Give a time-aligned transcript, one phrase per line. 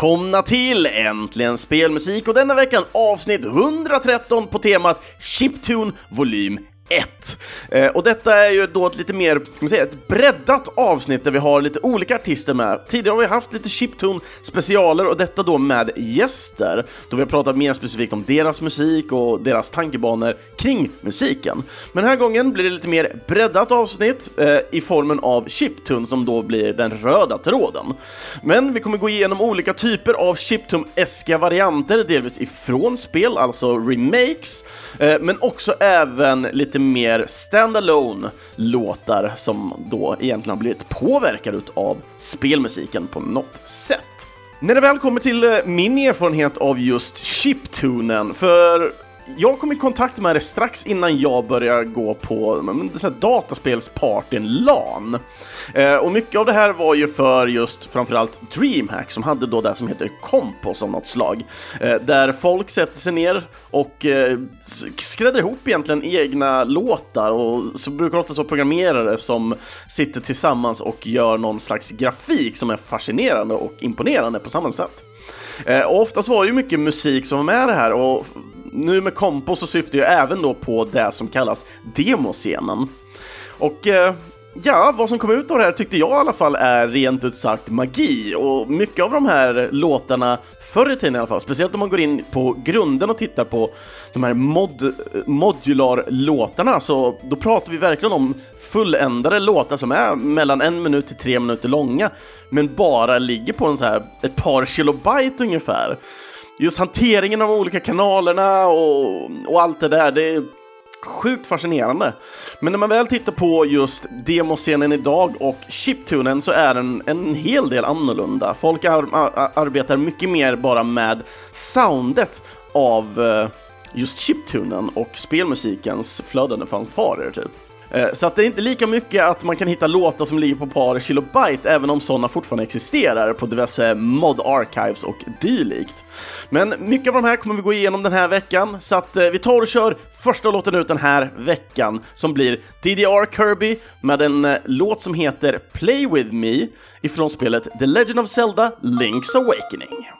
[0.00, 6.58] Välkomna till Äntligen Spelmusik och denna veckan avsnitt 113 på temat Chiptune volym
[6.90, 7.38] 1.
[7.68, 11.24] Eh, och detta är ju då ett lite mer, ska man säga, ett breddat avsnitt
[11.24, 12.80] där vi har lite olika artister med.
[12.88, 17.28] Tidigare har vi haft lite chiptune specialer och detta då med gäster, då vi har
[17.28, 21.62] pratat mer specifikt om deras musik och deras tankebanor kring musiken.
[21.92, 26.06] Men den här gången blir det lite mer breddat avsnitt eh, i formen av chiptune
[26.06, 27.86] som då blir den röda tråden.
[28.42, 34.64] Men vi kommer gå igenom olika typer av chiptune-eska varianter, delvis ifrån spel, alltså remakes,
[34.98, 41.96] eh, men också även lite mer standalone låtar som då egentligen har blivit påverkade av
[42.18, 44.00] spelmusiken på något sätt.
[44.60, 48.92] När det väl kommer till eh, min erfarenhet av just chiptunen, för
[49.36, 52.62] jag kom i kontakt med det strax innan jag började gå på
[53.20, 55.18] dataspelspartyn LAN.
[55.74, 59.60] Eh, och mycket av det här var ju för just framförallt DreamHack som hade då
[59.60, 61.44] det som heter Kompos av något slag.
[61.80, 64.38] Eh, där folk sätter sig ner och eh,
[64.96, 69.54] skräddar ihop egentligen egna låtar och så brukar det ofta vara programmerare som
[69.88, 75.04] sitter tillsammans och gör någon slags grafik som är fascinerande och imponerande på samma sätt.
[75.66, 78.26] Eh, och oftast var det ju mycket musik som var med det här och
[78.70, 81.64] nu med Kompo så syftar jag även då på det som kallas
[81.96, 82.88] demoscenen.
[83.58, 84.14] Och eh,
[84.62, 87.24] ja, vad som kom ut av det här tyckte jag i alla fall är rent
[87.24, 90.38] ut sagt magi och mycket av de här låtarna
[90.72, 93.44] förr i tiden i alla fall, speciellt om man går in på grunden och tittar
[93.44, 93.70] på
[94.12, 94.94] de här mod
[95.26, 101.16] modular-låtarna, så då pratar vi verkligen om fulländade låtar som är mellan en minut till
[101.16, 102.10] tre minuter långa,
[102.48, 105.96] men bara ligger på en så här, ett par kilobyte ungefär
[106.60, 110.44] just hanteringen av de olika kanalerna och, och allt det där, det är
[111.02, 112.12] sjukt fascinerande.
[112.60, 117.34] Men när man väl tittar på just demoscenen idag och chiptunen så är den en
[117.34, 118.54] hel del annorlunda.
[118.54, 121.22] Folk ar ar arbetar mycket mer bara med
[121.52, 123.48] soundet av eh,
[123.92, 127.69] just chiptunen och spelmusikens flödande fanfarer typ.
[127.90, 130.54] Eh, så att det är inte lika mycket att man kan hitta låtar som ligger
[130.54, 136.04] på ett par kilobyte, även om sådana fortfarande existerar på diverse mod archives och dylikt.
[136.50, 139.24] Men mycket av de här kommer vi gå igenom den här veckan, så att eh,
[139.24, 144.22] vi tar och kör första låten ut den här veckan, som blir DDR Kirby med
[144.22, 146.66] en eh, låt som heter Play With Me
[147.00, 150.19] ifrån spelet The Legend of Zelda Link's Awakening.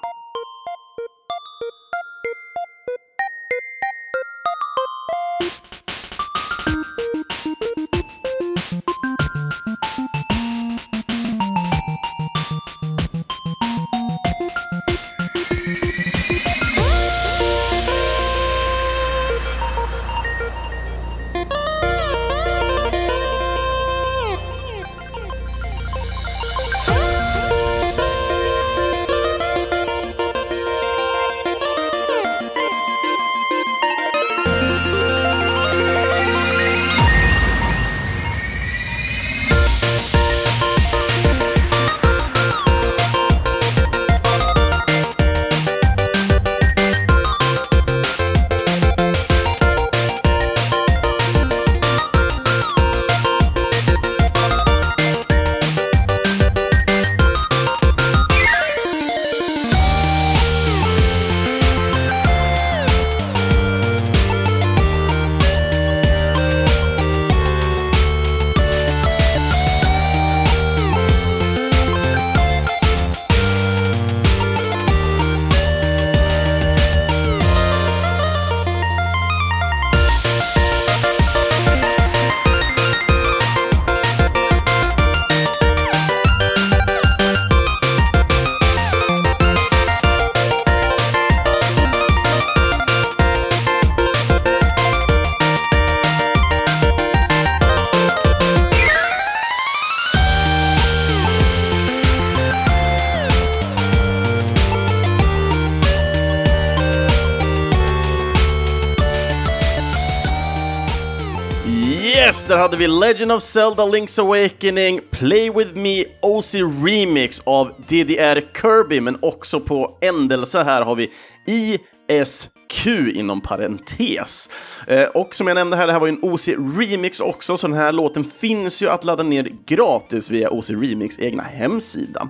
[113.20, 119.60] Legend of Zelda Link's Awakening, Play With Me OC Remix av DDR Kirby, men också
[119.60, 121.10] på ändelse här har vi
[121.46, 124.48] IS Q inom parentes.
[124.86, 127.66] Eh, och som jag nämnde här, det här var ju en OC Remix också, så
[127.66, 132.28] den här låten finns ju att ladda ner gratis via OC Remix egna hemsida.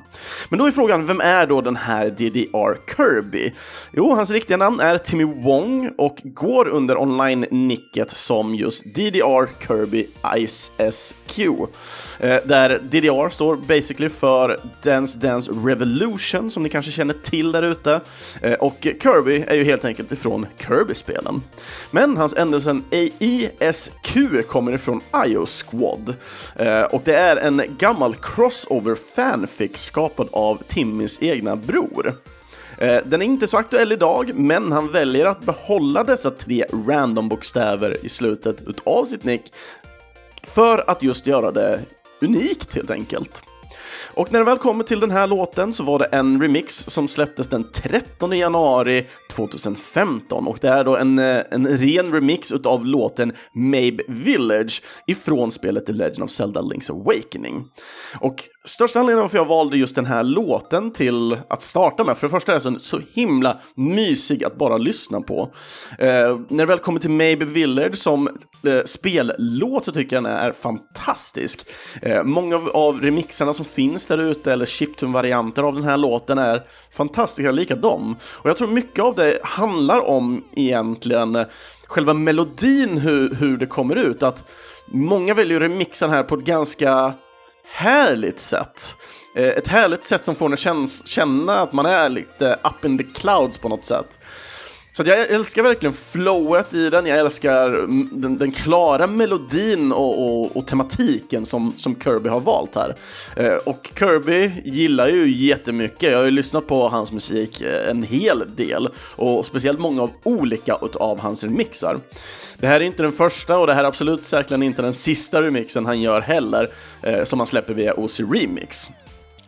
[0.49, 3.53] Men då är frågan, vem är då den här DDR Kirby?
[3.93, 10.07] Jo, hans riktiga namn är Timmy Wong och går under online-nicket som just DDR Kirby
[10.47, 11.39] Ice SQ.
[12.19, 17.63] Eh, där DDR står basically för Dance Dance Revolution, som ni kanske känner till där
[17.63, 18.01] ute.
[18.43, 21.43] Eh, och Kirby är ju helt enkelt ifrån från Kirby-spelen.
[21.91, 24.19] Men hans ändelsen AISQ
[24.49, 26.15] kommer ifrån IO Squad.
[26.57, 32.15] Eh, och det är en gammal crossover fanfic skapad av Timmys egna bror.
[32.79, 37.97] Eh, den är inte så aktuell idag, men han väljer att behålla dessa tre random-bokstäver
[38.03, 39.53] i slutet av sitt nick
[40.43, 41.81] för att just göra det
[42.21, 43.43] unikt helt enkelt.
[44.15, 47.09] Och när det väl kommer till den här låten så var det en remix som
[47.09, 52.87] släpptes den 13 januari 2015 och det är då en, eh, en ren remix utav
[52.87, 57.65] låten Mabe Village ifrån spelet The Legend of Zelda Link's Awakening.
[58.21, 62.27] Och största anledningen varför jag valde just den här låten till att starta med, för
[62.27, 65.53] det första är den så himla mysig att bara lyssna på.
[65.99, 68.29] Eh, när det väl kommer till Mabe Village som
[68.67, 71.67] eh, spellåt så tycker jag den är fantastisk.
[72.03, 76.39] Eh, många av, av remixarna som finns där ute, eller chiptune-varianter av den här låten,
[76.39, 76.63] är
[76.93, 78.17] fantastiska, lika dem.
[78.25, 81.45] Och jag tror mycket av det handlar om egentligen
[81.87, 84.23] själva melodin, hur, hur det kommer ut.
[84.23, 84.45] Att
[84.87, 87.13] många väljer att remixa den här på ett ganska
[87.73, 88.97] härligt sätt.
[89.37, 92.99] Eh, ett härligt sätt som får en att känna att man är lite up in
[92.99, 94.19] the clouds på något sätt.
[94.93, 97.71] Så jag älskar verkligen flowet i den, jag älskar
[98.21, 102.95] den, den klara melodin och, och, och, tematiken som, som Kirby har valt här.
[103.37, 108.03] Eh, och Kirby gillar ju jättemycket, jag har ju lyssnat på hans musik eh, en
[108.03, 111.99] hel del och speciellt många av olika av hans remixar.
[112.59, 115.43] Det här är inte den första och det här är absolut säkert inte den sista
[115.43, 116.69] remixen han gör heller,
[117.03, 118.91] eh, som han släpper via OC Remix.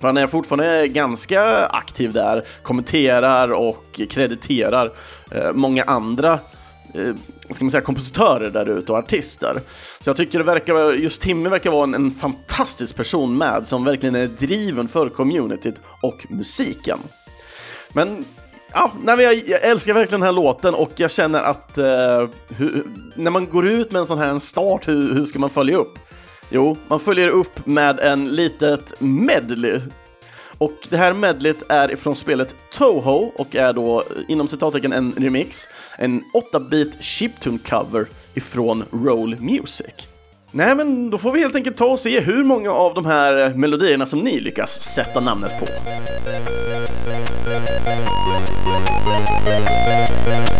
[0.02, 4.92] För han är fortfarande ganska aktiv där, kommenterar och krediterar
[5.30, 6.32] eh, många andra
[6.94, 7.14] eh,
[7.50, 9.60] ska man säga, kompositörer där ute och artister.
[10.00, 13.84] Så jag tycker det verkar, just Timmy verkar vara en, en fantastisk person med, som
[13.84, 16.98] verkligen är driven för communityt och musiken.
[17.92, 18.24] Men
[18.72, 22.84] ja, nej, jag, jag älskar verkligen den här låten och jag känner att eh, hur,
[23.14, 25.98] när man går ut med en sån här start, hur, hur ska man följa upp?
[26.54, 29.80] Jo, man följer upp med en litet medley.
[30.58, 35.68] Och det här medlet är ifrån spelet Toho och är då inom citattecken en remix,
[35.98, 36.22] en
[36.52, 40.08] 8-bit chiptune cover ifrån Roll Music.
[40.50, 43.54] Nej, men då får vi helt enkelt ta och se hur många av de här
[43.54, 45.66] melodierna som ni lyckas sätta namnet på.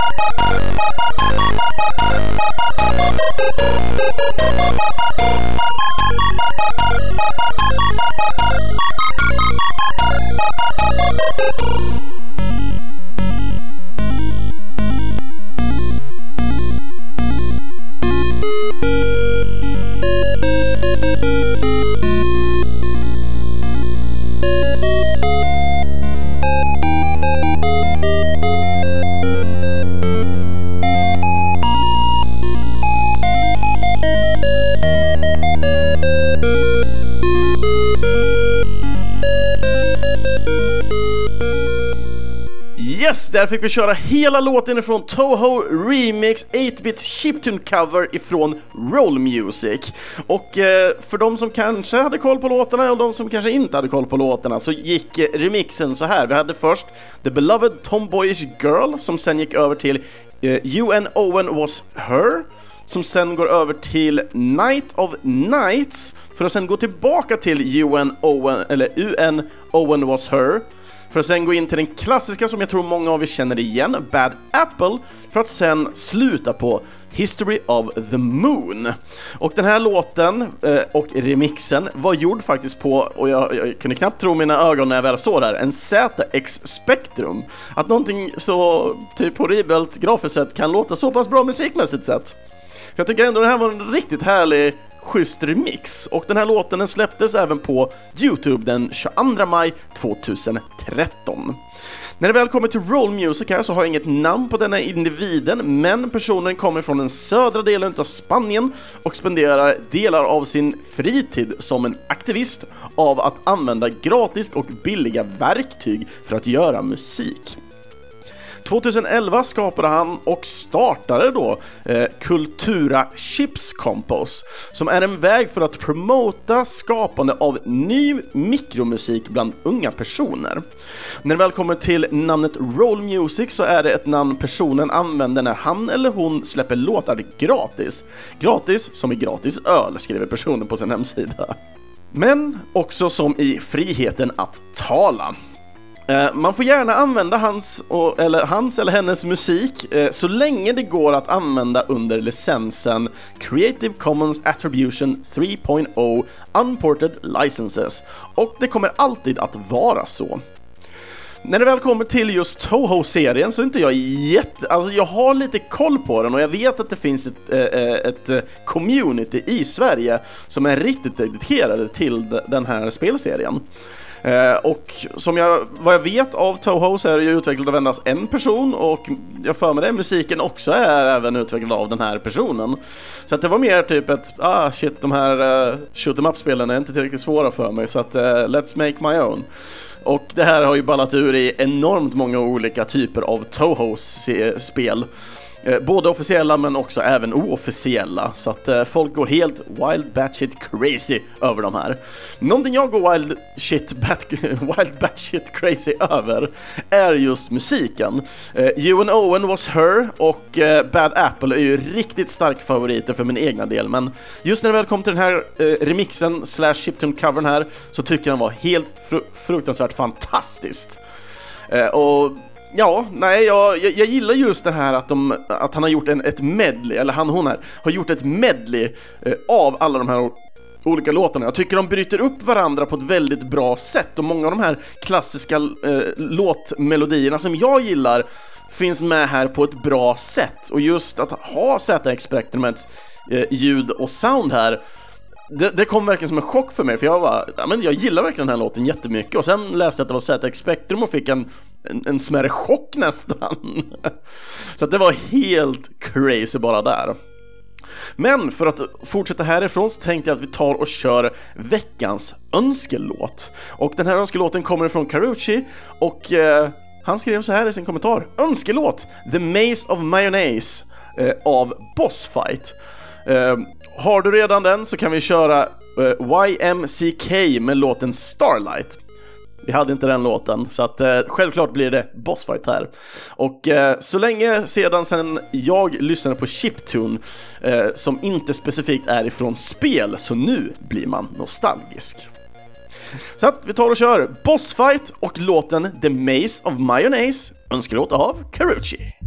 [0.00, 0.22] Thank
[2.72, 2.77] you.
[43.28, 48.60] Yes, där fick vi köra hela låten ifrån Toho Remix 8-bit chiptune cover ifrån
[48.92, 49.92] Roll Music.
[50.26, 53.76] Och eh, för de som kanske hade koll på låtarna och de som kanske inte
[53.76, 56.26] hade koll på låtarna så gick eh, remixen så här.
[56.26, 56.86] Vi hade först
[57.22, 60.02] The Beloved Tomboyish Girl som sen gick över till
[60.40, 62.42] eh, You and Owen Was Her
[62.86, 68.16] som sen går över till Night of Nights för att sen gå tillbaka till UN
[68.20, 70.60] Owen, eller UN Owen Was Her
[71.10, 73.58] för att sen gå in till den klassiska som jag tror många av er känner
[73.58, 74.98] igen, Bad Apple,
[75.30, 78.88] för att sen sluta på History of the Moon.
[79.38, 83.94] Och den här låten eh, och remixen var gjord faktiskt på, och jag, jag, kunde
[83.94, 87.42] knappt tro mina ögon när jag väl såg det här, en ZX Spectrum.
[87.76, 92.28] Att någonting så typ horribelt grafiskt sett kan låta så pass bra musikmässigt sett.
[92.68, 94.74] För jag tycker ändå det här var en riktigt härlig
[95.08, 101.54] schysst remix och den här låten den släpptes även på Youtube den 22 maj 2013.
[102.18, 104.80] När det väl kommer till Roll Music här så har jag inget namn på denna
[104.80, 108.72] individen, men personen kommer från den södra delen av Spanien
[109.02, 115.22] och spenderar delar av sin fritid som en aktivist av att använda gratis och billiga
[115.22, 117.56] verktyg för att göra musik.
[118.64, 125.60] 2011 skapade han och startade då eh, Kultura Chips Compos som är en väg för
[125.60, 130.62] att promota skapande av ny mikromusik bland unga personer.
[131.22, 135.42] När det väl kommer till namnet Roll Music så är det ett namn personen använder
[135.42, 138.04] när han eller hon släpper låtar gratis.
[138.40, 141.54] Gratis som i gratis öl, skriver personen på sin hemsida.
[142.12, 145.34] Men också som i friheten att tala.
[146.08, 150.72] Eh, man får gärna använda hans, och, eller, hans eller hennes musik eh, så länge
[150.72, 158.02] det går att använda under licensen Creative Commons Attribution 3.0 Unported Licenses
[158.34, 160.40] och det kommer alltid att vara så.
[161.42, 164.66] När det väl kommer till just Toho-serien så är inte jag jätte...
[164.66, 167.62] Alltså jag har lite koll på den och jag vet att det finns ett, eh,
[167.62, 173.60] ett, ett community i Sverige som är riktigt dedikerade till den här spelserien.
[174.22, 177.76] Eh, och som jag, vad jag vet av Toho så är det ju utvecklat av
[177.76, 179.08] endast en person och
[179.44, 182.76] jag för mig det, musiken också är även utvecklad av den här personen.
[183.26, 186.70] Så att det var mer typ ett, ah shit de här uh, shoot em up-spelen
[186.70, 189.44] är inte tillräckligt svåra för mig så att uh, let's make my own.
[190.02, 195.04] Och det här har ju ballat ur i enormt många olika typer av Tohos spel.
[195.62, 200.52] Eh, både officiella men också även oofficiella, så att eh, folk går helt wild batshit
[200.60, 201.96] crazy över de här.
[202.38, 206.50] Någonting jag går wild shit bat wild batshit crazy över
[206.90, 208.22] är just musiken.
[208.54, 210.58] Eh, Ewan you and Owen was her och
[210.92, 214.10] Bad Apple är ju riktigt starka favoriter för min egna del, men
[214.42, 215.44] just när det väl kom till den här
[215.84, 220.98] remixen slash chiptune-covern här så tycker jag den var helt fru fruktansvärt fantastiskt.
[221.92, 222.32] Och
[222.76, 226.08] Ja, nej, jag, jag, jag, gillar just det här att, de, att han har gjort
[226.08, 230.08] en, ett medley, eller han hon här, har gjort ett medley eh, av alla de
[230.08, 230.30] här
[230.84, 231.46] olika låtarna.
[231.46, 234.60] Jag tycker de bryter upp varandra på ett väldigt bra sätt och många av de
[234.60, 238.24] här klassiska eh, låtmelodierna som jag gillar
[238.70, 242.88] finns med här på ett bra sätt och just att ha ZX Experiments
[243.30, 244.80] eh, ljud och sound här
[245.50, 247.92] det, det, kom verkligen som en chock för mig för jag var, ja, men jag
[247.92, 251.02] gillar verkligen den här låten jättemycket och sen läste jag att det var ZX Spectrum
[251.02, 251.50] och fick en,
[251.82, 253.56] en, en smärre chock nästan.
[254.76, 257.14] Så att det var helt crazy bara där.
[258.16, 263.52] Men för att fortsätta härifrån så tänkte jag att vi tar och kör veckans önskelåt.
[263.70, 265.64] Och den här önskelåten kommer från Carucci
[265.98, 266.68] och eh,
[267.04, 268.26] han skrev så här i sin kommentar.
[268.38, 269.06] Önskelåt!
[269.32, 270.84] The Maze of Mayonnaise
[271.18, 272.74] eh, av Bossfight.
[273.28, 273.66] Ehm,
[273.96, 275.68] har du redan den så kan vi köra
[275.98, 277.30] eh, uh, YMCK
[277.60, 278.98] med låten Starlight.
[279.68, 282.88] Vi hade inte den låten, så att eh, självklart blir det bossfight här.
[283.30, 287.18] Och eh, så länge sedan sen jag lyssnade på chiptune
[287.60, 292.28] eh, som inte specifikt är ifrån spel, så nu blir man nostalgisk.
[293.36, 298.36] Så att vi tar och kör Bossfight och låten The Maze of Mayonnaise, önskelåt av
[298.52, 299.17] Carucci.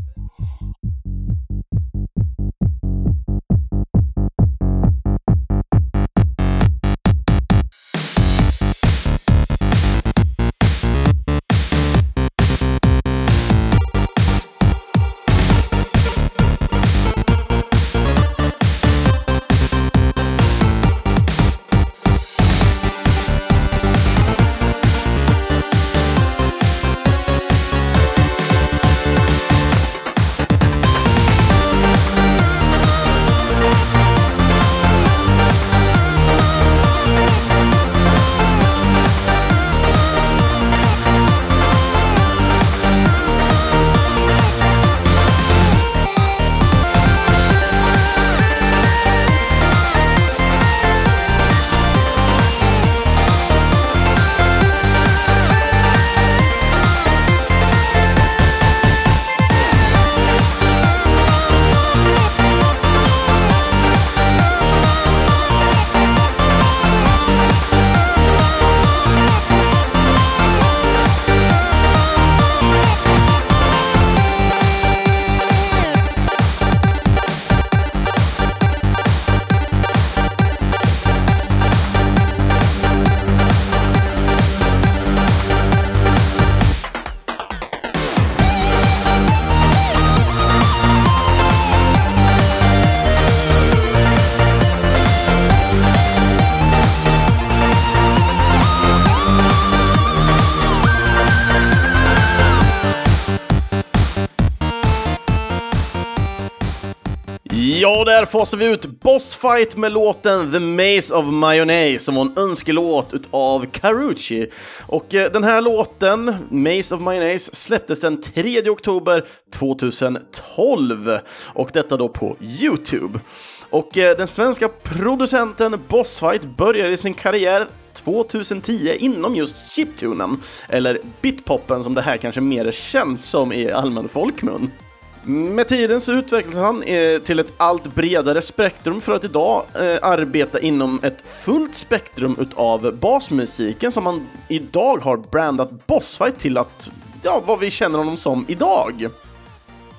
[108.22, 113.14] Där fasar vi ut Bossfight med låten The Maze of Mayonnaise som var en önskelåt
[113.14, 114.48] utav Carucci.
[114.88, 121.20] Och eh, den här låten, Maze of Mayonnaise, släpptes den 3 oktober 2012
[121.54, 123.20] och detta då på Youtube.
[123.70, 131.84] Och eh, den svenska producenten Bossfight började sin karriär 2010 inom just chiptunen, eller bitpoppen
[131.84, 134.72] som det här kanske mer är känt som i allmän folkmun.
[135.24, 139.98] Med tiden så utvecklades han eh, till ett allt bredare spektrum för att idag eh,
[140.02, 146.92] arbeta inom ett fullt spektrum utav basmusiken som han idag har brandat Bossfight till att,
[147.22, 149.08] ja, vad vi känner honom som idag.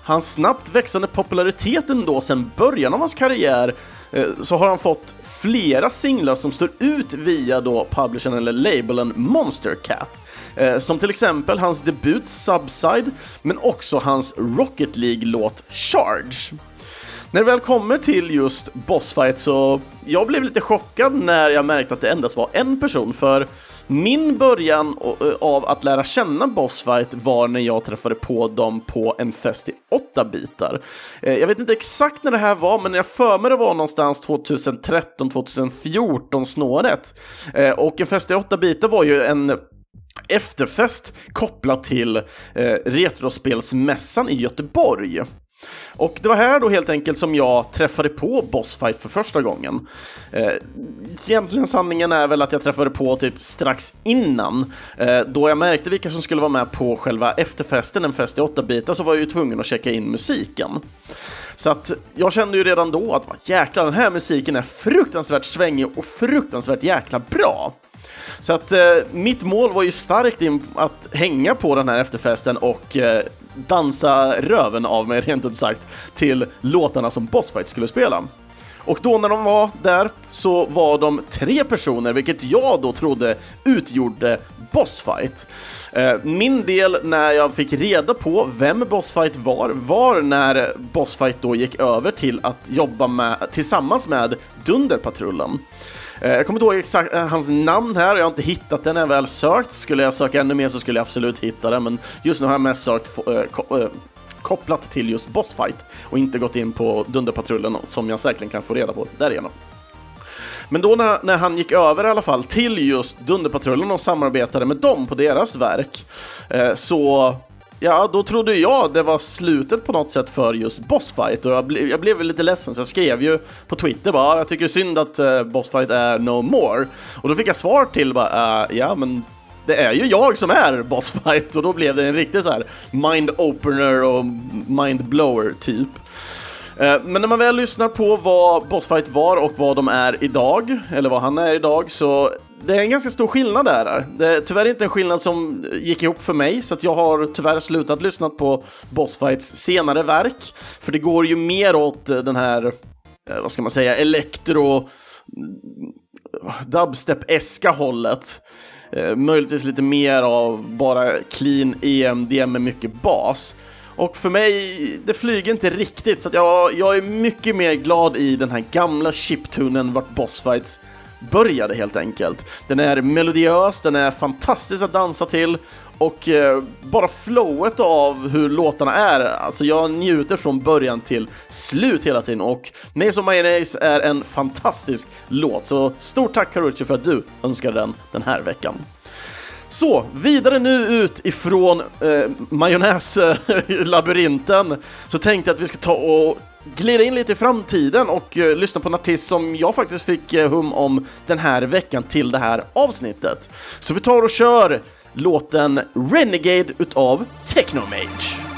[0.05, 3.75] Hans snabbt växande popularitet ändå sedan början av hans karriär
[4.13, 9.13] Eh, så har han fått flera singlar som står ut via då publishern eller labelen
[9.17, 10.21] Monster Cat.
[10.57, 13.11] Eh, som till exempel hans debut Subside,
[13.43, 16.59] men också hans Rocket League-låt Charge.
[17.31, 21.95] När det väl kommer till just Bossfight så jag blev lite chockad när jag märkte
[21.95, 23.47] att det endast var en person, för
[23.87, 24.99] min början
[25.41, 29.73] av att lära känna Bossfight var när jag träffade på dem på en fest i
[30.17, 30.81] 8-bitar.
[31.23, 33.75] Eh, jag vet inte exakt när det här var, men jag för mig det var
[33.75, 37.21] någonstans 2013-2014 snåret.
[37.55, 39.59] Eh, och en fest i 8-bitar var ju en
[40.29, 42.23] efterfest kopplat till eh,
[42.85, 45.21] Retrospelsmässan i Göteborg.
[45.97, 49.87] Och det var här då helt enkelt som jag träffade på Bossfight för första gången.
[50.33, 50.53] Eh,
[51.27, 54.73] egentligen sanningen är väl att jag träffade på typ strax innan.
[54.97, 58.41] Eh, då jag märkte vilka som skulle vara med på själva efterfesten, en fest i
[58.41, 60.71] 8 bitar, så var jag ju tvungen att checka in musiken.
[61.57, 65.87] Så att jag kände ju redan då att jäklar, den här musiken är fruktansvärt svängig
[65.99, 67.73] och fruktansvärt jäkla bra.
[68.41, 68.79] Så att eh,
[69.13, 73.23] mitt mål var ju starkt in att hänga på den här efterfesten och eh,
[73.55, 75.81] dansa röven av mig, rent ut sagt,
[76.15, 78.25] till låtarna som Bossfight skulle spela.
[78.85, 83.37] Och då när de var där så var de tre personer, vilket jag då trodde
[83.65, 84.39] utgjorde
[84.73, 85.47] Bossfight.
[85.93, 91.57] Eh, min del när jag fick reda på vem Bossfight var, var när Bossfight då
[91.57, 94.35] gick över till att jobba med, tillsammans med
[94.65, 95.59] Dunderpatrullen.
[96.23, 98.93] Eh, jag kommer inte ihåg exakt eh, hans namn här, jag har inte hittat det
[98.93, 99.73] när jag väl sökt.
[99.73, 102.55] Skulle jag söka ännu mer så skulle jag absolut hitta det, men just nu har
[102.55, 103.87] jag mest sökt eh,
[104.43, 108.75] kopplat till just Bossfight och inte gått in på Dunderpatrullen som jag säkerligen kan få
[108.75, 109.51] reda på därigenom.
[110.69, 114.67] Men då när, när, han gick över i alla fall till just Dunderpatrullen och samarbetade
[114.67, 116.07] med dem på deras verk
[116.51, 117.35] eh, så
[117.83, 121.67] ja, då trodde jag det var slutet på något sätt för just Bossfight och jag,
[121.67, 124.67] ble, jag blev lite ledsen så jag skrev ju på Twitter bara jag tycker det
[124.67, 126.87] är synd att uh, Bossfight är no more.
[127.23, 129.25] Och då fick jag svar till bara uh, ja men
[129.67, 132.65] det är ju jag som är Bossfight och då blev det en riktig så här
[132.91, 134.25] mind-opener och
[134.67, 135.89] mind-blower typ.
[136.77, 140.79] Eh, men när man väl lyssnar på vad Bossfight var och vad de är idag,
[140.95, 142.31] eller vad han är idag, så
[142.67, 144.07] det är en ganska stor skillnad där.
[144.19, 147.27] Det är tyvärr inte en skillnad som gick ihop för mig, så att jag har
[147.35, 150.55] tyvärr slutat lyssna på Bossfights senare verk.
[150.81, 152.67] För det går ju mer åt eh, den här,
[153.31, 155.93] eh, vad ska man säga, elektro mm,
[156.67, 158.41] dubstep-eska hållet.
[158.93, 163.55] Eh, möjligtvis lite mer av bara clean EMDM med mycket bas.
[163.97, 168.37] Och för mig, det flyger inte riktigt, så jag, jag är mycket mer glad i
[168.37, 170.81] den här gamla chiptunen vart bossfights
[171.31, 172.45] började helt enkelt.
[172.69, 175.59] Den är melodiös, den är fantastisk att dansa till
[175.99, 182.07] och eh, bara flowet av hur låtarna är, alltså jag njuter från början till slut
[182.07, 186.95] hela tiden och Maze of Mayonnaise är en fantastisk låt, så stort tack Karuchi för
[186.95, 188.75] att du önskade den den här veckan.
[189.69, 196.39] Så, vidare nu ut ifrån eh, majonnäslabyrinten så tänkte jag att vi ska ta och
[196.77, 200.35] glida in lite i framtiden och uh, lyssna på en artist som jag faktiskt fick
[200.35, 203.51] uh, hum om den här veckan till det här avsnittet.
[203.81, 204.81] Så vi tar och kör
[205.13, 208.52] låten Renegade utav Technomage.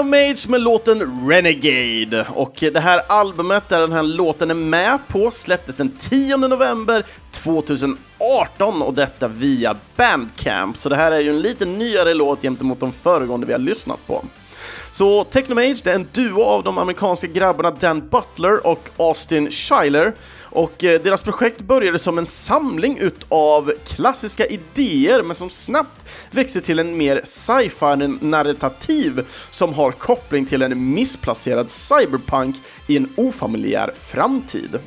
[0.00, 2.26] Technomage med låten Renegade.
[2.34, 7.04] Och det här albumet där den här låten är med på släpptes den 10 november
[7.32, 10.76] 2018 och detta via Bandcamp.
[10.76, 14.06] Så det här är ju en lite nyare låt gentemot de föregående vi har lyssnat
[14.06, 14.24] på.
[14.90, 20.12] Så Technomage, det är en duo av de amerikanska grabbarna Dan Butler och Austin Schuyler
[20.50, 26.60] och eh, deras projekt började som en samling utav klassiska idéer men som snabbt växte
[26.60, 33.92] till en mer sci-fi narrativ som har koppling till en missplacerad cyberpunk i en ofamiljär
[34.00, 34.78] framtid.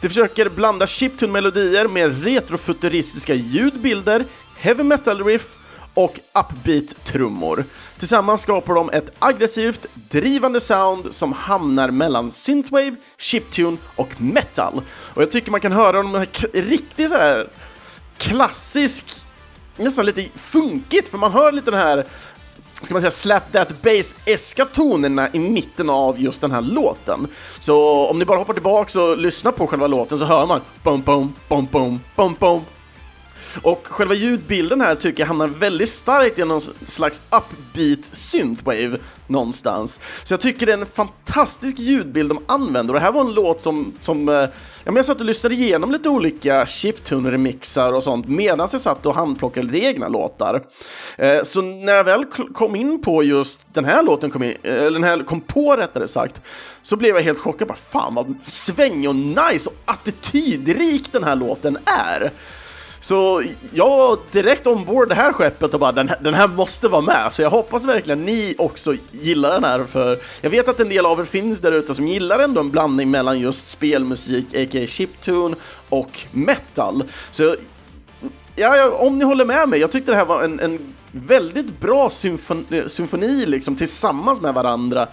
[0.00, 4.24] De försöker blanda chiptune-melodier med retrofuturistiska ljudbilder,
[4.56, 5.56] heavy metal-riff
[5.94, 7.64] och upbeat-trummor.
[7.98, 14.82] Tillsammans skapar de ett aggressivt, drivande sound som hamnar mellan synthwave, chiptune och metal.
[14.90, 17.48] Och jag tycker man kan höra de här riktigt så här
[18.18, 19.04] klassisk,
[19.76, 22.06] nästan lite funkigt, för man hör lite den här
[22.72, 27.28] ska man säga, slap that bass-eska tonerna i mitten av just den här låten.
[27.58, 31.02] Så om ni bara hoppar tillbaks och lyssnar på själva låten så hör man bom
[31.02, 32.64] bom bom bom bom bom
[33.62, 40.00] och själva ljudbilden här tycker jag hamnar väldigt starkt i någon slags upbeat synthwave någonstans.
[40.24, 43.34] Så jag tycker det är en fantastisk ljudbild de använder och det här var en
[43.34, 44.48] låt som, som eh, ja,
[44.84, 49.14] men jag satt och lyssnade igenom lite olika chiptune-remixar och sånt medan jag satt och
[49.14, 50.62] handplockade lite egna låtar.
[51.18, 54.74] Eh, så när jag väl kom in på just den här låten, kom, in, eh,
[54.74, 56.42] eller den här kom på rättare sagt,
[56.82, 57.68] så blev jag helt chockad.
[57.68, 62.32] Bara, Fan vad svängig och nice och attitydrik den här låten är.
[63.00, 66.88] Så jag var direkt ombord det här skeppet och bara den här, den här måste
[66.88, 67.32] vara med.
[67.32, 71.06] Så jag hoppas verkligen ni också gillar den här för jag vet att en del
[71.06, 74.86] av er finns där ute som gillar ändå en blandning mellan just spelmusik, a.k.a.
[74.86, 75.56] chiptune
[75.88, 77.04] och metal.
[77.30, 77.56] Så
[78.56, 82.10] ja, om ni håller med mig, jag tyckte det här var en, en väldigt bra
[82.10, 85.06] symfoni, symfoni liksom tillsammans med varandra.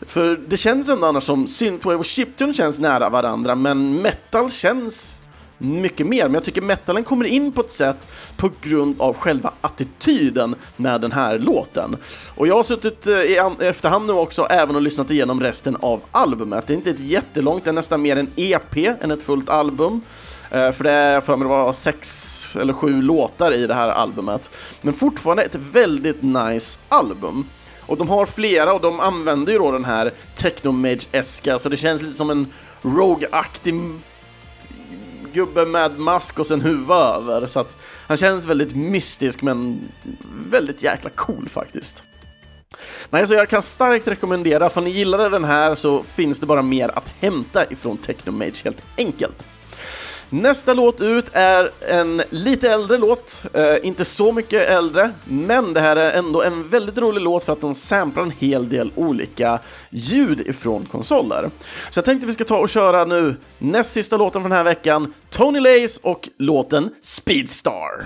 [0.00, 5.16] För det känns ändå annars som synthwave och chiptune känns nära varandra, men metal känns
[5.58, 9.52] mycket mer, men jag tycker metalen kommer in på ett sätt på grund av själva
[9.60, 11.96] attityden med den här låten.
[12.34, 16.00] Och jag har suttit eh, i efterhand nu också även och lyssnat igenom resten av
[16.10, 16.66] albumet.
[16.66, 20.00] Det är inte ett jättelångt, det är nästan mer en EP än ett fullt album.
[20.50, 23.88] Eh, för det är för mig det var sex eller sju låtar i det här
[23.88, 24.50] albumet.
[24.80, 27.46] Men fortfarande ett väldigt nice album.
[27.86, 32.02] Och de har flera och de använder ju då den här Technomage-eska, så det känns
[32.02, 32.46] lite som en
[32.82, 33.74] Rogue-aktig
[35.34, 37.46] gubbe med mask och sen huva över.
[37.46, 39.80] Så att han känns väldigt mystisk men
[40.50, 42.02] väldigt jäkla cool faktiskt.
[43.10, 46.62] Nej, så jag kan starkt rekommendera, för ni gillade den här så finns det bara
[46.62, 49.44] mer att hämta ifrån Technomage helt enkelt.
[50.34, 55.80] Nästa låt ut är en lite äldre låt, eh, inte så mycket äldre, men det
[55.80, 59.58] här är ändå en väldigt rolig låt för att den samplar en hel del olika
[59.90, 61.50] ljud ifrån konsoler.
[61.90, 64.64] Så jag tänkte vi ska ta och köra nu näst sista låten för den här
[64.64, 68.04] veckan, Tony Lace och låten Speedstar.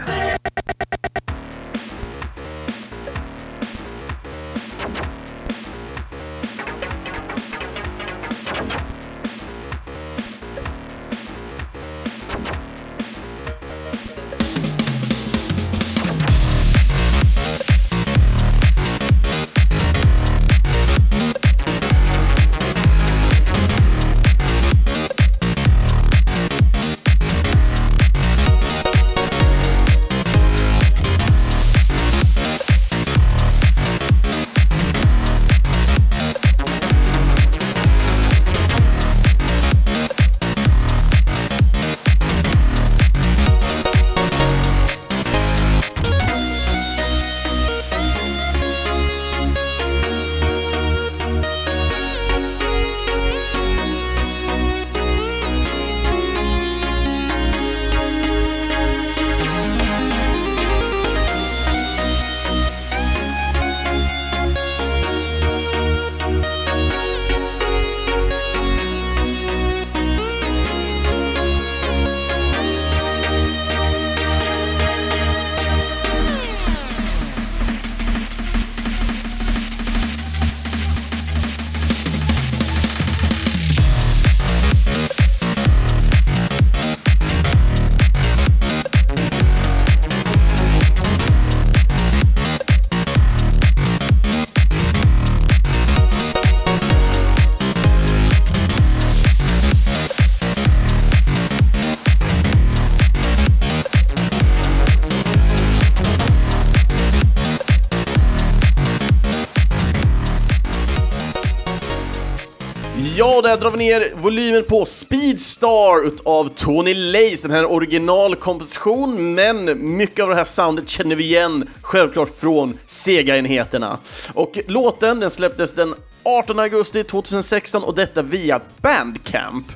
[113.38, 119.96] Ja, där drar vi ner volymen på Speedstar av Tony Lace, den här originalkomposition, men
[119.96, 123.98] mycket av det här soundet känner vi igen självklart från Sega-enheterna.
[124.34, 129.66] Och låten den släpptes den 18 augusti 2016 och detta via Bandcamp.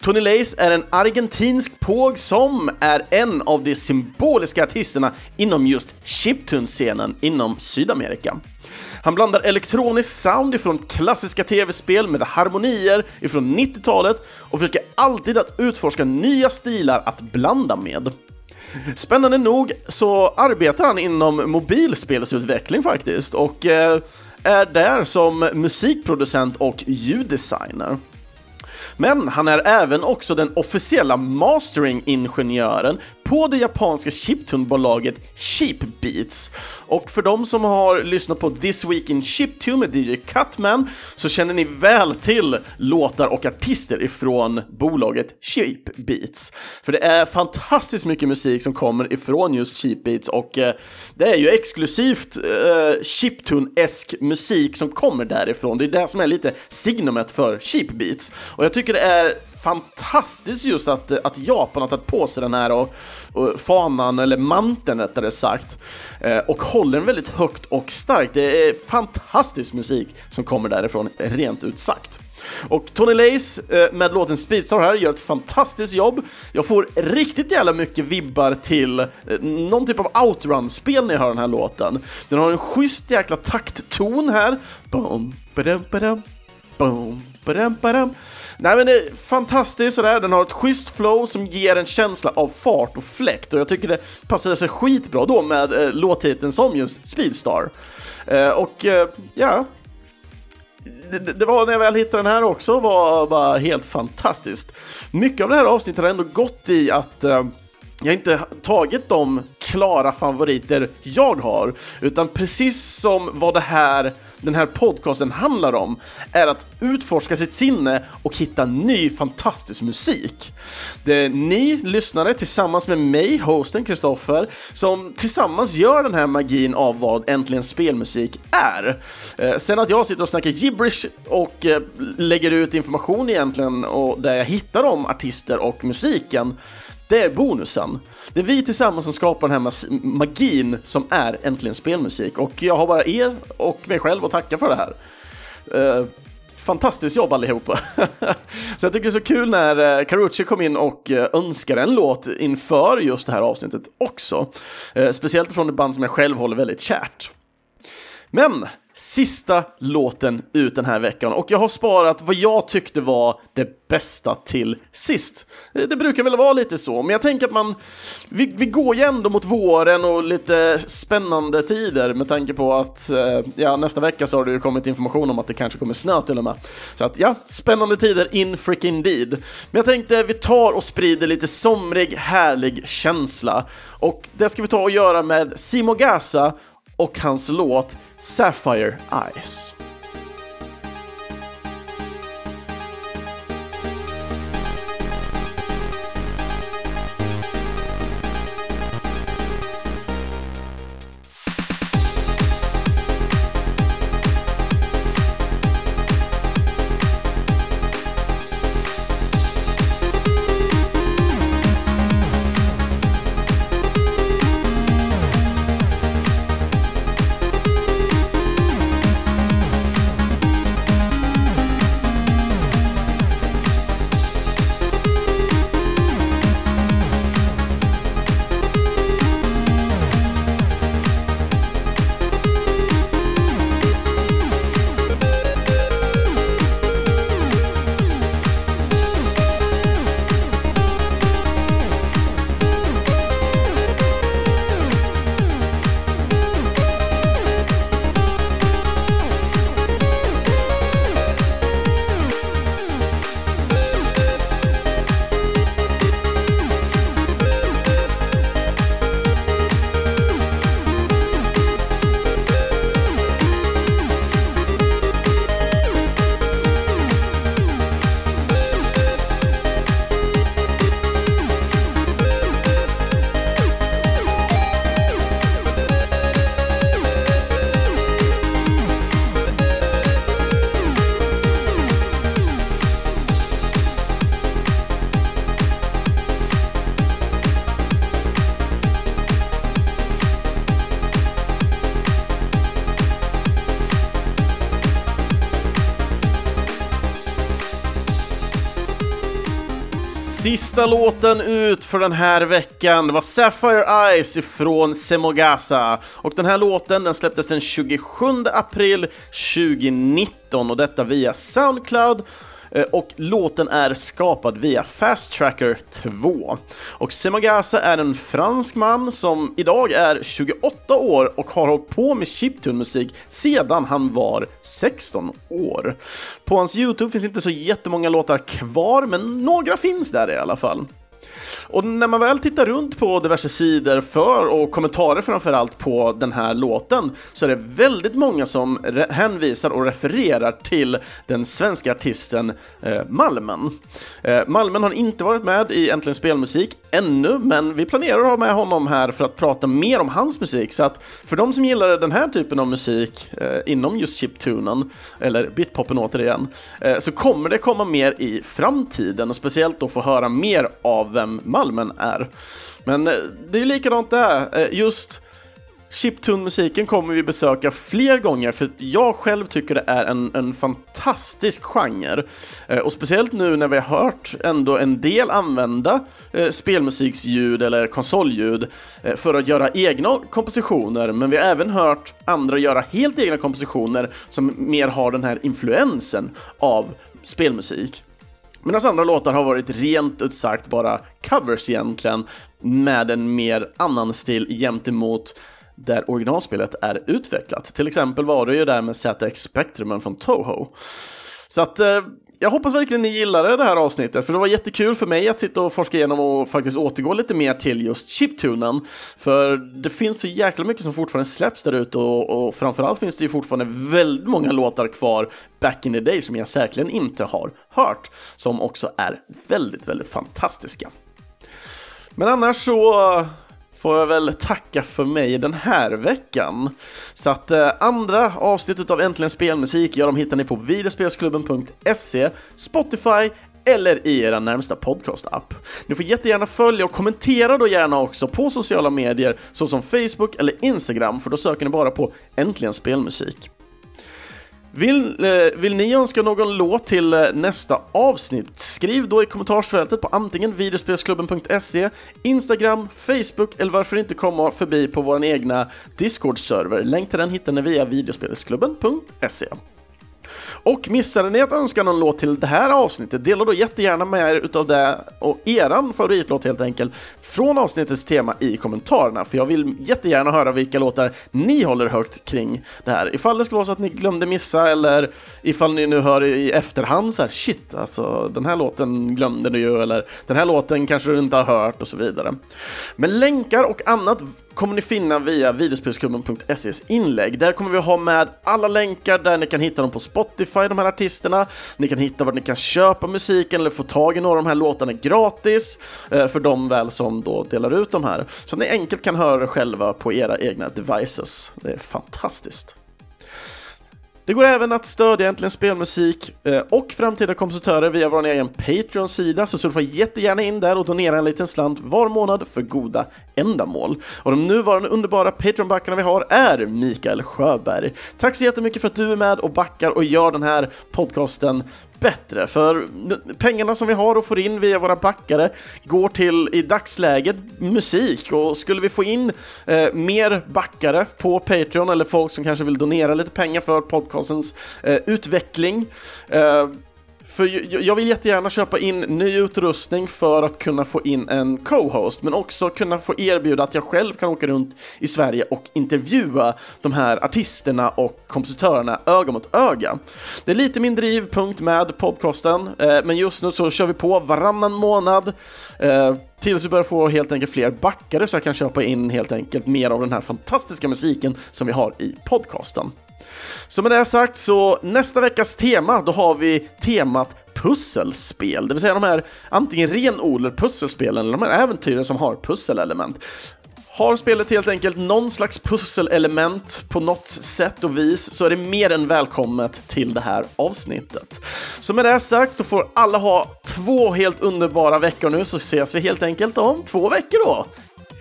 [0.00, 5.94] Tony Lace är en argentinsk påg som är en av de symboliska artisterna inom just
[6.04, 8.36] chiptune-scenen inom Sydamerika.
[9.02, 15.54] Han blandar elektronisk sound ifrån klassiska tv-spel med harmonier ifrån 90-talet och försöker alltid att
[15.58, 18.12] utforska nya stilar att blanda med.
[18.96, 24.00] Spännande nog så arbetar han inom mobilspelsutveckling faktiskt och eh,
[24.42, 27.96] är där som musikproducent och ljuddesigner.
[28.96, 36.50] Men han är även också den officiella mastering-ingenjören på det japanska chiptune-bolaget Cheap Beats.
[36.86, 41.28] Och för de som har lyssnat på This Week in Chiptune med DJ Cutman så
[41.28, 46.52] känner ni väl till låtar och artister ifrån bolaget Cheap Beats.
[46.82, 50.74] För det är fantastiskt mycket musik som kommer ifrån just Cheap Beats och eh,
[51.14, 55.78] det är ju exklusivt eh, chiptune-esk musik som kommer därifrån.
[55.78, 58.32] Det är det som är lite signumet för Cheap Beats.
[58.36, 62.54] Och jag tycker det är fantastiskt just att, att Japan har tagit på sig den
[62.54, 62.94] här och,
[63.32, 65.78] och fanan, eller manteln rättare sagt,
[66.20, 68.34] eh, och håller den väldigt högt och starkt.
[68.34, 72.20] Det är fantastisk musik som kommer därifrån, rent ut sagt.
[72.68, 76.20] Och Tony Lace eh, med låten Speedstar här gör ett fantastiskt jobb.
[76.52, 79.06] Jag får riktigt jävla mycket vibbar till eh,
[79.40, 82.02] någon typ av outrun-spel när jag hör den här låten.
[82.28, 84.58] Den har en schysst jäkla taktton här.
[84.84, 86.22] Boom, badum, badum,
[86.80, 88.14] boom, badum, badum.
[88.56, 92.32] Nej men det är fantastiskt sådär, den har ett schysst flow som ger en känsla
[92.36, 96.52] av fart och fläkt och jag tycker det passar sig skitbra då med eh, låttiteln
[96.52, 97.70] som just Speedstar.
[98.26, 99.64] Eh, och eh, ja,
[101.10, 104.72] det, det, var när jag väl hittade den här också var bara helt fantastiskt.
[105.10, 107.44] Mycket av det här avsnittet har ändå gått i att eh,
[108.02, 114.54] jag inte tagit de klara favoriter jag har, utan precis som vad det här, den
[114.54, 115.96] här podcasten handlar om,
[116.32, 120.52] är att utforska sitt sinne och hitta ny fantastisk musik.
[121.04, 126.74] Det är ni lyssnare tillsammans med mig, hosten Kristoffer, som tillsammans gör den här magin
[126.74, 129.02] av vad Äntligen Spelmusik är.
[129.38, 131.82] Eh, sen att jag sitter och snackar gibberish och eh,
[132.18, 136.56] lägger ut information egentligen och där jag hittar om artister och musiken,
[137.10, 138.00] det är bonusen.
[138.32, 139.72] Det är vi tillsammans som skapar den här
[140.06, 144.58] magin som är Äntligen Spelmusik och jag har bara er och mig själv att tacka
[144.58, 144.94] för det här.
[145.98, 146.06] Uh,
[146.56, 147.76] fantastiskt jobb allihopa!
[148.76, 151.28] så jag tycker det är så kul när eh, uh, Carucci kom in och eh,
[151.32, 154.46] önskade en låt inför just det här avsnittet också.
[155.12, 157.30] Speciellt från ett band som jag själv håller väldigt kärt.
[158.30, 163.40] Men sista låten ut den här veckan och jag har sparat vad jag tyckte var
[163.54, 165.46] det bästa till sist.
[165.72, 167.74] Det brukar väl vara lite så, men jag tänker att man,
[168.28, 173.10] vi, vi går ju ändå mot våren och lite spännande tider med tanke på att
[173.10, 175.92] eh, ja, nästa vecka så har det ju kommit information om att det kanske kommer
[175.92, 176.54] snö till och med.
[176.94, 179.30] Så att ja, spännande tider in freaking deed.
[179.30, 184.68] Men jag tänkte vi tar och sprider lite somrig, härlig känsla och det ska vi
[184.68, 186.52] ta och göra med Simo Gaza
[187.00, 189.74] och hans låt Sapphire Eyes.
[300.70, 305.98] Sista låten ut för den här veckan var Sapphire Eyes ifrån Semogasa.
[306.04, 309.06] Och den här låten den släpptes den 27 april
[309.54, 312.22] 2019 och detta via Soundcloud.
[312.70, 316.58] Eh, och låten är skapad via Fast Tracker 2.
[316.82, 322.14] Och Semagasa är en fransk man som idag är 28 år och har hållit på
[322.14, 325.96] med chiptune-musik sedan han var 16 år.
[326.44, 330.56] På hans YouTube finns inte så jättemånga låtar kvar, men några finns där i alla
[330.56, 330.86] fall.
[331.66, 336.32] Och när man väl tittar runt på diverse sidor för och kommentarer framförallt på den
[336.32, 338.78] här låten så är det väldigt många som
[339.10, 342.52] hänvisar och refererar till den svenska artisten
[342.82, 343.78] eh, Malmen.
[344.22, 348.36] Eh, Malmen har inte varit med i Äntligen Spelmusik ännu, men vi planerar att ha
[348.36, 350.72] med honom här för att prata mer om hans musik.
[350.72, 354.90] Så att för de som gillar den här typen av musik eh, inom just chiptunen,
[355.20, 356.48] eller bitpopen återigen,
[356.80, 361.12] eh, så kommer det komma mer i framtiden och speciellt då få höra mer av
[361.12, 362.28] vem Malmen är.
[362.84, 363.14] Men eh,
[363.50, 365.22] det är ju likadant där, eh, just
[365.92, 371.62] Chiptune-musiken kommer vi besöka fler gånger för jag själv tycker det är en, en fantastisk
[371.62, 372.22] genre.
[372.68, 376.00] Eh, och speciellt nu när vi har hört ändå en del använda
[376.32, 378.66] eh, spelmusiksljud eller konsolljud
[379.02, 383.36] eh, för att göra egna kompositioner, men vi har även hört andra göra helt egna
[383.36, 388.04] kompositioner som mer har den här influensen av spelmusik.
[388.62, 392.24] Medan andra låtar har varit rent ut sagt bara covers egentligen,
[392.60, 395.34] med en mer annan stil gentemot
[395.86, 397.64] där originalspelet är utvecklat.
[397.64, 400.68] Till exempel var det ju där med ZX Spectrumen från Toho.
[401.48, 402.00] Så att eh,
[402.42, 405.40] jag hoppas verkligen ni gillade det här avsnittet, för det var jättekul för mig att
[405.40, 408.80] sitta och forska igenom och faktiskt återgå lite mer till just chiptunen.
[409.16, 413.16] För det finns så jäkla mycket som fortfarande släpps där ute och, och framförallt finns
[413.16, 417.24] det ju fortfarande väldigt många låtar kvar back in the day som jag säkerligen inte
[417.24, 420.90] har hört, som också är väldigt, väldigt fantastiska.
[422.14, 422.94] Men annars så
[423.80, 426.70] får jag väl tacka för mig den här veckan.
[427.14, 433.30] Så att eh, andra avsnittet av Äntligen Spelmusik, ja de hittar ni på videospelsklubben.se, Spotify
[433.64, 435.54] eller i era närmsta podcast-app.
[435.86, 440.54] Ni får jättegärna följa och kommentera då gärna också på sociala medier såsom Facebook eller
[440.64, 443.50] Instagram, för då söker ni bara på Äntligen Spelmusik.
[444.72, 448.58] Vill, eh, vill ni önska någon låt till eh, nästa avsnitt?
[448.58, 451.90] Skriv då i kommentarsfältet på antingen videospelsklubben.se,
[452.22, 455.66] Instagram, Facebook eller varför inte komma förbi på vår egna
[455.96, 456.84] Discord-server.
[456.84, 459.46] Länk till den hittar ni via videospelsklubben.se.
[460.62, 464.36] Och missade ni att önska någon låt till det här avsnittet, dela då jättegärna med
[464.36, 469.46] er utav det och eran favoritlåt helt enkelt från avsnittets tema i kommentarerna, för jag
[469.46, 473.14] vill jättegärna höra vilka låtar ni håller högt kring det här.
[473.14, 475.10] Ifall det skulle vara så att ni glömde missa eller
[475.42, 479.58] ifall ni nu hör i efterhand så här shit, alltså den här låten glömde du
[479.58, 482.34] ju eller den här låten kanske du inte har hört och så vidare.
[482.96, 484.22] Men länkar och annat
[484.54, 487.38] kommer ni finna via videospelsklubben.ses inlägg.
[487.38, 490.78] Där kommer vi ha med alla länkar där ni kan hitta dem på Spotify, de
[490.78, 491.46] här artisterna.
[491.76, 494.48] Ni kan hitta var ni kan köpa musiken eller få tag i några av de
[494.48, 495.78] här låtarna gratis
[496.10, 498.26] eh, för de väl som då delar ut de här.
[498.44, 501.52] Så att ni enkelt kan höra det själva på era egna devices.
[501.54, 502.76] Det är fantastiskt.
[504.30, 509.46] Det går även att stödja Äntligen Spelmusik eh, och framtida kompositörer via vår egen Patreon-sida,
[509.46, 514.02] så surfa jättegärna in där och donera en liten slant var månad för goda ändamål.
[514.22, 517.92] Och de nuvarande underbara Patreon-backarna vi har är Mikael Sjöberg.
[518.18, 521.62] Tack så jättemycket för att du är med och backar och gör den här podcasten
[522.00, 522.86] bättre, för
[523.38, 525.50] pengarna som vi har och får in via våra backare
[525.84, 528.32] går till i dagsläget musik.
[528.32, 529.32] Och skulle vi få in
[529.66, 534.54] eh, mer backare på Patreon eller folk som kanske vill donera lite pengar för podcastens
[534.82, 535.86] eh, utveckling
[536.28, 536.68] eh,
[537.24, 537.46] för
[537.84, 542.34] jag vill jättegärna köpa in ny utrustning för att kunna få in en co-host, men
[542.34, 546.92] också kunna få erbjuda att jag själv kan åka runt i Sverige och intervjua de
[546.92, 549.98] här artisterna och kompositörerna öga mot öga.
[550.44, 554.20] Det är lite min drivpunkt med podcasten, eh, men just nu så kör vi på
[554.20, 555.32] varannan månad
[555.78, 559.32] eh, tills vi börjar få helt enkelt fler backare så jag kan köpa in helt
[559.32, 562.92] enkelt mer av den här fantastiska musiken som vi har i podcasten.
[563.68, 568.80] Så med det sagt så nästa veckas tema, då har vi temat pusselspel, det vill
[568.80, 573.24] säga de här antingen renodlade pusselspelen eller de här äventyren som har pusselelement.
[573.92, 578.56] Har spelet helt enkelt någon slags pusselelement på något sätt och vis så är det
[578.56, 581.40] mer än välkommet till det här avsnittet.
[581.80, 585.94] Så med det sagt så får alla ha två helt underbara veckor nu så ses
[585.94, 587.66] vi helt enkelt om två veckor då.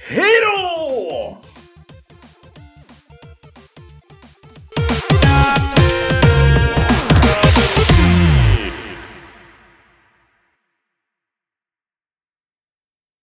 [0.08, 1.49] Hej då!